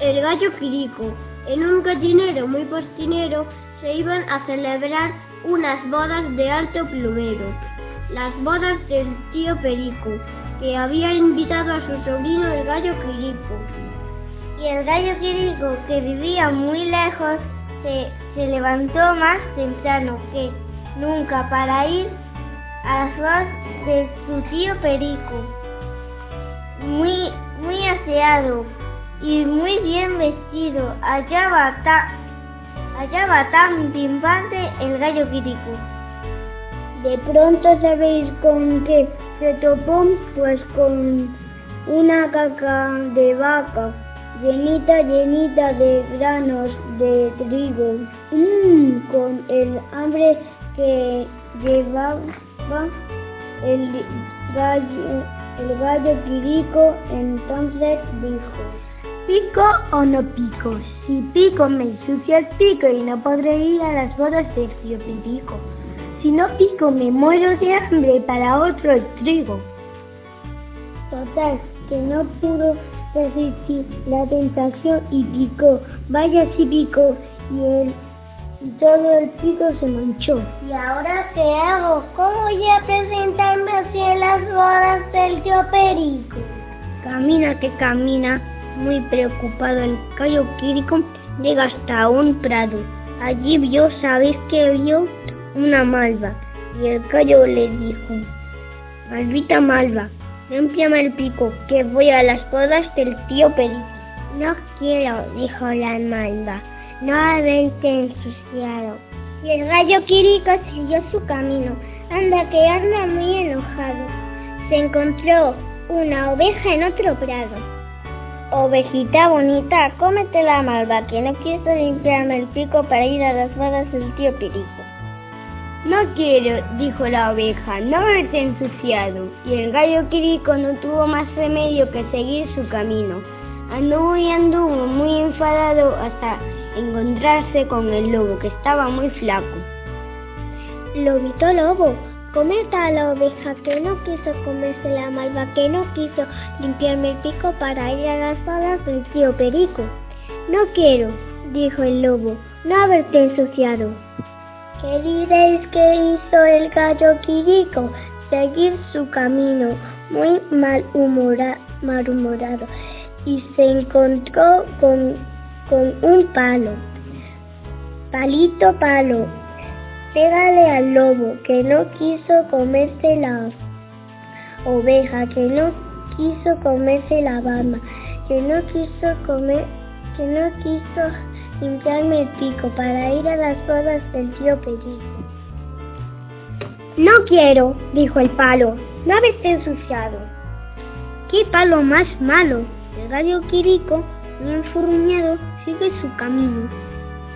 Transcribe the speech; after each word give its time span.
El 0.00 0.20
gallo 0.20 0.52
Quirico. 0.58 1.14
En 1.46 1.62
un 1.62 1.82
gallinero 1.84 2.48
muy 2.48 2.64
postinero 2.64 3.46
se 3.80 3.94
iban 3.94 4.28
a 4.28 4.44
celebrar 4.44 5.12
unas 5.44 5.88
bodas 5.88 6.36
de 6.36 6.50
alto 6.50 6.84
plumero. 6.86 7.54
Las 8.10 8.34
bodas 8.42 8.76
del 8.88 9.06
tío 9.32 9.56
Perico, 9.62 10.10
que 10.58 10.76
había 10.76 11.12
invitado 11.12 11.74
a 11.74 11.80
su 11.82 12.04
sobrino 12.04 12.44
el 12.44 12.64
gallo 12.64 12.92
Quirico. 13.02 13.54
Y 14.60 14.66
el 14.66 14.84
gallo 14.84 15.16
Quirico, 15.20 15.76
que 15.86 16.00
vivía 16.00 16.50
muy 16.50 16.86
lejos, 16.86 17.38
se, 17.84 18.10
se 18.34 18.46
levantó 18.48 18.98
más 18.98 19.38
temprano 19.54 20.18
que 20.32 20.50
nunca 20.98 21.48
para 21.48 21.86
ir 21.86 22.08
a 22.84 23.04
las 23.04 23.16
bodas 23.16 23.48
de 23.86 24.10
su 24.26 24.42
tío 24.50 24.74
Perico. 24.80 25.46
Muy, 26.80 27.30
muy 27.60 27.86
aseado 27.86 28.66
y 29.24 29.44
muy 29.46 29.78
bien 29.78 30.18
vestido. 30.18 30.94
Allá 31.00 31.48
va, 31.48 31.74
allá 32.98 33.26
va 33.26 33.50
tan 33.50 33.90
pimpante 33.92 34.70
el 34.80 34.98
gallo 34.98 35.30
Quirico. 35.30 35.72
De 37.02 37.18
pronto 37.18 37.80
sabéis 37.80 38.30
con 38.42 38.84
qué 38.84 39.08
se 39.38 39.54
topó, 39.54 40.04
pues 40.36 40.60
con 40.76 41.34
una 41.86 42.30
caca 42.30 42.92
de 43.14 43.34
vaca, 43.34 43.92
llenita, 44.42 45.02
llenita 45.02 45.72
de 45.72 46.04
granos 46.18 46.70
de 46.98 47.32
trigo, 47.38 47.98
Mm, 48.30 49.12
con 49.12 49.44
el 49.48 49.80
hambre 49.92 50.38
que 50.76 51.26
llevaba 51.62 52.20
el 53.62 54.04
gallo, 54.54 55.22
el 55.60 55.78
gallo 55.78 56.24
Quirico, 56.24 56.94
entonces 57.10 58.00
dijo, 58.22 58.83
¿Pico 59.26 59.64
o 59.92 60.04
no 60.04 60.22
pico? 60.34 60.78
Si 61.06 61.20
pico 61.32 61.66
me 61.68 61.84
ensucia 61.84 62.38
el 62.38 62.46
pico 62.58 62.86
y 62.86 63.02
no 63.02 63.22
podré 63.22 63.56
ir 63.56 63.80
a 63.80 63.92
las 63.92 64.16
bodas 64.18 64.54
del 64.54 64.70
tío 64.82 64.98
Pirico. 64.98 65.58
Si 66.20 66.30
no 66.30 66.46
pico 66.58 66.90
me 66.90 67.10
muero 67.10 67.56
de 67.58 67.74
hambre 67.74 68.20
para 68.26 68.60
otro 68.60 68.92
el 68.92 69.06
trigo. 69.16 69.58
Total, 71.10 71.58
que 71.88 71.96
no 71.96 72.24
pudo 72.40 72.74
resistir 73.14 73.86
la 74.06 74.26
tentación 74.26 75.00
y 75.10 75.24
picó. 75.24 75.80
Vaya 76.10 76.46
si 76.56 76.66
picó 76.66 77.16
y 77.50 77.64
el 77.64 77.94
y 78.60 78.68
todo 78.78 79.18
el 79.18 79.28
pico 79.30 79.64
se 79.80 79.86
manchó. 79.86 80.40
¿Y 80.68 80.72
ahora 80.72 81.30
qué 81.34 81.42
hago? 81.42 82.02
¿Cómo 82.16 82.42
voy 82.42 82.66
a 82.70 82.84
presentarme 82.86 83.70
así 83.70 83.98
en 83.98 84.20
las 84.20 84.40
bodas 84.52 85.12
del 85.12 85.42
tío 85.42 85.62
Perico? 85.70 86.36
Camina 87.02 87.58
que 87.60 87.70
camina, 87.76 88.40
muy 88.76 89.00
preocupado 89.02 89.82
el 89.82 89.98
gallo 90.18 90.46
Quirico, 90.58 91.00
llega 91.40 91.64
hasta 91.64 92.08
un 92.08 92.34
prado. 92.36 92.78
Allí 93.20 93.58
vio, 93.58 93.90
¿sabéis 94.00 94.36
qué 94.50 94.70
vio? 94.72 95.06
Una 95.54 95.84
malva. 95.84 96.34
Y 96.82 96.88
el 96.88 97.02
gallo 97.08 97.46
le 97.46 97.68
dijo, 97.68 98.14
Malvita 99.10 99.60
malva, 99.60 100.08
límpiame 100.50 101.00
el 101.02 101.12
pico, 101.12 101.52
que 101.68 101.84
voy 101.84 102.10
a 102.10 102.22
las 102.22 102.50
bodas 102.50 102.92
del 102.96 103.16
tío 103.28 103.54
Perico. 103.54 103.80
No 104.38 104.54
quiero, 104.78 105.24
dijo 105.36 105.66
la 105.66 105.98
malva, 105.98 106.60
no 107.00 107.14
haberte 107.14 107.88
ensuciado. 107.88 108.96
Y 109.44 109.50
el 109.50 109.66
gallo 109.66 110.04
Quirico 110.06 110.50
siguió 110.72 111.02
su 111.12 111.24
camino, 111.26 111.76
anda 112.10 112.48
que 112.50 112.66
anda 112.66 113.06
muy 113.06 113.36
enojado. 113.36 114.06
Se 114.68 114.76
encontró 114.76 115.54
una 115.88 116.32
oveja 116.32 116.74
en 116.74 116.84
otro 116.84 117.14
prado. 117.20 117.83
Ovejita 118.50 119.28
bonita, 119.28 119.92
cómete 119.98 120.42
la 120.42 120.62
malva, 120.62 121.06
que 121.06 121.20
no 121.20 121.34
quiso 121.40 121.74
limpiarme 121.74 122.40
el 122.40 122.46
pico 122.48 122.82
para 122.84 123.04
ir 123.04 123.22
a 123.22 123.32
las 123.32 123.56
bodas 123.56 123.90
del 123.90 124.14
tío 124.16 124.32
Perico. 124.38 124.84
No 125.86 125.96
quiero, 126.14 126.64
dijo 126.78 127.06
la 127.06 127.32
oveja, 127.32 127.80
no 127.80 127.96
haberte 127.96 128.40
ensuciado. 128.40 129.28
Y 129.44 129.54
el 129.54 129.72
gallo 129.72 130.08
Quirico 130.08 130.56
no 130.56 130.74
tuvo 130.80 131.06
más 131.06 131.26
remedio 131.34 131.90
que 131.90 132.04
seguir 132.10 132.48
su 132.54 132.68
camino. 132.68 133.20
Anduvo 133.70 134.16
y 134.16 134.30
anduvo 134.30 134.86
muy 134.86 135.20
enfadado 135.20 135.94
hasta 135.96 136.38
encontrarse 136.76 137.66
con 137.66 137.92
el 137.92 138.12
lobo, 138.12 138.38
que 138.38 138.48
estaba 138.48 138.88
muy 138.88 139.10
flaco. 139.10 139.56
Lobito 140.94 141.52
lobo, 141.52 141.94
cometa 142.34 142.86
a 142.86 142.90
la 142.90 143.12
oveja 143.12 143.54
que 143.64 143.80
no 143.80 144.02
quiso 144.02 144.32
comerse 144.44 144.88
la 144.88 145.08
malva, 145.08 145.46
que 145.54 145.68
no 145.68 145.84
quiso 145.94 146.26
limpiarme 146.60 147.12
el 147.12 147.16
pico 147.18 147.54
para 147.60 147.92
ir 147.92 148.08
a 148.08 148.18
las 148.18 148.44
bodas 148.44 148.84
del 148.84 149.04
tío 149.12 149.34
Perico. 149.36 149.82
No 150.50 150.58
quiero, 150.74 151.10
dijo 151.52 151.82
el 151.84 152.02
lobo, 152.02 152.36
no 152.64 152.76
haberte 152.76 153.24
ensuciado. 153.24 153.90
¿Qué 154.82 155.00
diréis 155.00 155.66
que 155.68 155.94
hizo 155.94 156.44
el 156.44 156.68
gallo 156.70 157.18
Quirico? 157.20 157.90
Seguir 158.28 158.76
su 158.92 159.08
camino, 159.10 159.76
muy 160.10 160.40
malhumora- 160.50 161.58
malhumorado, 161.82 162.66
y 163.24 163.42
se 163.54 163.64
encontró 163.64 164.66
con, 164.80 165.16
con 165.70 165.94
un 166.02 166.26
palo. 166.34 166.72
Palito, 168.10 168.72
palo, 168.80 169.26
pégale 170.14 170.70
al 170.70 170.94
lobo 170.94 171.36
que 171.42 171.64
no 171.64 171.90
quiso 171.98 172.48
comerse 172.48 173.16
la 173.16 173.50
oveja, 174.64 175.26
que 175.26 175.40
no 175.40 175.72
quiso 176.16 176.56
comerse 176.62 177.20
la 177.20 177.40
bamba, 177.40 177.78
que 178.28 178.40
no 178.40 178.64
quiso 178.68 179.08
comer, 179.26 179.64
que 180.16 180.24
no 180.24 180.56
quiso 180.62 181.02
limpiarme 181.60 182.22
el 182.22 182.28
pico 182.38 182.68
para 182.76 183.12
ir 183.12 183.28
a 183.28 183.36
las 183.36 183.66
bodas 183.66 184.00
del 184.12 184.32
tío 184.34 184.56
Perico. 184.60 185.02
No 186.96 187.12
quiero, 187.26 187.74
dijo 187.92 188.20
el 188.20 188.30
palo, 188.30 188.76
no 189.06 189.16
haberte 189.16 189.50
ensuciado. 189.50 190.18
¡Qué 191.28 191.44
palo 191.50 191.82
más 191.82 192.06
malo! 192.20 192.60
El 192.96 193.08
gallo 193.08 193.40
Quirico, 193.48 194.04
muy 194.40 194.52
enfurruñado, 194.52 195.36
sigue 195.64 195.90
su 196.00 196.16
camino 196.16 196.68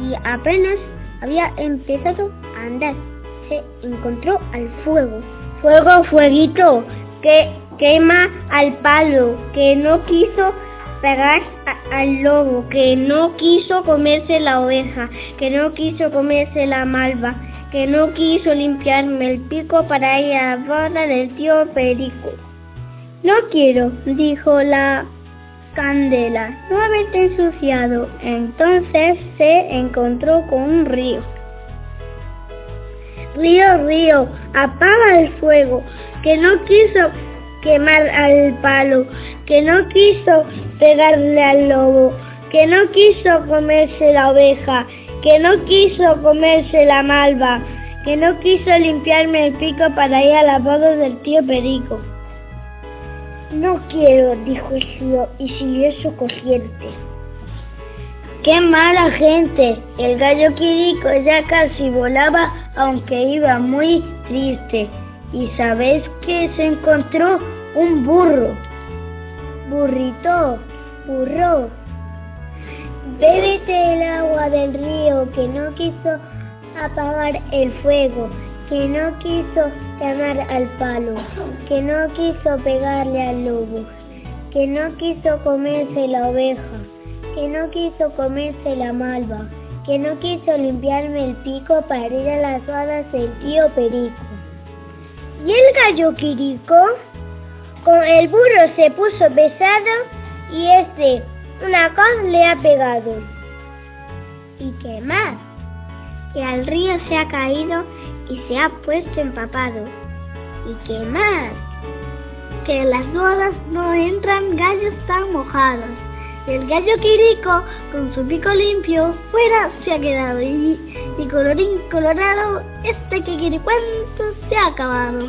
y 0.00 0.14
apenas 0.22 0.78
había 1.20 1.52
empezado 1.56 2.30
andar, 2.62 2.94
se 3.48 3.62
encontró 3.82 4.38
al 4.52 4.68
fuego. 4.84 5.20
Fuego, 5.62 6.04
fueguito, 6.04 6.84
que 7.22 7.50
quema 7.78 8.28
al 8.50 8.74
palo, 8.78 9.36
que 9.52 9.76
no 9.76 10.04
quiso 10.06 10.54
pegar 11.02 11.42
al 11.92 12.22
lobo, 12.22 12.68
que 12.68 12.96
no 12.96 13.36
quiso 13.36 13.82
comerse 13.84 14.40
la 14.40 14.60
oveja, 14.60 15.08
que 15.38 15.50
no 15.50 15.72
quiso 15.74 16.10
comerse 16.10 16.66
la 16.66 16.84
malva, 16.84 17.34
que 17.72 17.86
no 17.86 18.12
quiso 18.14 18.54
limpiarme 18.54 19.32
el 19.32 19.40
pico 19.42 19.86
para 19.86 20.20
ir 20.20 20.34
a 20.34 20.56
la 20.56 20.64
boda 20.64 21.06
del 21.06 21.34
tío 21.36 21.66
Perico. 21.74 22.30
No 23.22 23.34
quiero, 23.50 23.92
dijo 24.06 24.62
la 24.62 25.06
candela, 25.74 26.58
no 26.70 26.80
haberte 26.80 27.26
ensuciado. 27.26 28.08
Entonces 28.22 29.18
se 29.36 29.74
encontró 29.74 30.42
con 30.48 30.62
un 30.62 30.84
río. 30.86 31.20
Río, 33.40 33.86
río, 33.86 34.28
apaga 34.54 35.20
el 35.20 35.30
fuego, 35.40 35.82
que 36.22 36.36
no 36.36 36.62
quiso 36.64 37.10
quemar 37.62 38.08
al 38.10 38.54
palo, 38.60 39.06
que 39.46 39.62
no 39.62 39.88
quiso 39.88 40.44
pegarle 40.78 41.42
al 41.42 41.68
lobo, 41.68 42.12
que 42.50 42.66
no 42.66 42.90
quiso 42.90 43.46
comerse 43.48 44.12
la 44.12 44.30
oveja, 44.30 44.86
que 45.22 45.38
no 45.38 45.64
quiso 45.64 46.20
comerse 46.22 46.84
la 46.84 47.02
malva, 47.02 47.62
que 48.04 48.16
no 48.16 48.38
quiso 48.40 48.70
limpiarme 48.78 49.48
el 49.48 49.54
pico 49.54 49.84
para 49.94 50.22
ir 50.22 50.34
a 50.34 50.42
la 50.42 50.58
del 50.96 51.16
tío 51.22 51.44
Perico. 51.46 52.00
No 53.52 53.80
quiero, 53.88 54.36
dijo 54.44 54.68
el 54.74 54.82
río 55.00 55.28
y 55.38 55.48
siguió 55.48 55.92
su 56.02 56.14
corriente. 56.16 56.86
¡Qué 58.42 58.58
mala 58.58 59.10
gente! 59.10 59.76
El 59.98 60.18
gallo 60.18 60.54
Quirico 60.54 61.12
ya 61.26 61.46
casi 61.46 61.90
volaba 61.90 62.50
aunque 62.74 63.20
iba 63.20 63.58
muy 63.58 64.02
triste. 64.28 64.88
¿Y 65.34 65.46
sabes 65.58 66.02
que 66.22 66.50
se 66.56 66.68
encontró? 66.68 67.38
Un 67.74 68.06
burro. 68.06 68.56
Burrito, 69.68 70.58
burro. 71.06 71.68
Bébete 73.18 73.92
el 73.92 74.02
agua 74.04 74.48
del 74.48 74.72
río 74.72 75.30
que 75.32 75.46
no 75.46 75.74
quiso 75.74 76.16
apagar 76.82 77.38
el 77.52 77.70
fuego, 77.82 78.30
que 78.70 78.88
no 78.88 79.18
quiso 79.18 79.68
llamar 80.00 80.40
al 80.48 80.66
palo, 80.78 81.14
que 81.68 81.82
no 81.82 82.08
quiso 82.14 82.56
pegarle 82.64 83.22
al 83.22 83.44
lobo, 83.44 83.84
que 84.50 84.66
no 84.66 84.96
quiso 84.96 85.38
comerse 85.44 86.08
la 86.08 86.28
oveja, 86.28 86.80
que 87.34 87.48
no 87.48 87.70
quiso 87.70 88.10
comerse 88.16 88.76
la 88.76 88.92
malva, 88.92 89.48
que 89.86 89.98
no 89.98 90.18
quiso 90.20 90.56
limpiarme 90.56 91.30
el 91.30 91.36
pico 91.36 91.82
para 91.88 92.06
ir 92.06 92.28
a 92.28 92.36
las 92.36 92.68
hadas 92.68 93.10
del 93.12 93.32
tío 93.40 93.68
Perico. 93.74 94.22
¿Y 95.46 95.52
el 95.52 95.74
gallo 95.74 96.14
Quirico? 96.16 96.74
Con 97.84 98.02
el 98.02 98.28
burro 98.28 98.74
se 98.76 98.90
puso 98.90 99.34
pesado 99.34 99.94
y 100.52 100.66
este 100.66 101.22
una 101.64 101.88
cosa 101.90 102.22
le 102.24 102.44
ha 102.44 102.56
pegado. 102.56 103.14
¿Y 104.58 104.70
qué 104.82 105.00
más? 105.00 105.36
Que 106.34 106.42
al 106.42 106.66
río 106.66 106.98
se 107.08 107.16
ha 107.16 107.28
caído 107.28 107.84
y 108.28 108.38
se 108.48 108.58
ha 108.58 108.68
puesto 108.84 109.20
empapado. 109.20 109.86
¿Y 110.68 110.74
qué 110.86 110.98
más? 111.00 111.52
Que 112.66 112.84
las 112.84 113.06
bodas 113.12 113.54
no 113.70 113.92
entran 113.94 114.56
gallos 114.56 114.94
tan 115.06 115.32
mojados. 115.32 116.09
El 116.46 116.66
gallo 116.66 116.96
Quirico, 117.00 117.62
con 117.92 118.14
su 118.14 118.26
pico 118.26 118.48
limpio, 118.50 119.14
fuera 119.30 119.70
se 119.84 119.92
ha 119.92 120.00
quedado. 120.00 120.40
Y, 120.40 120.78
y 121.18 121.28
colorín 121.28 121.78
colorado, 121.90 122.62
este 122.82 123.22
que 123.22 123.36
quiere 123.36 123.60
cuento 123.60 124.34
se 124.48 124.56
ha 124.56 124.68
acabado. 124.68 125.28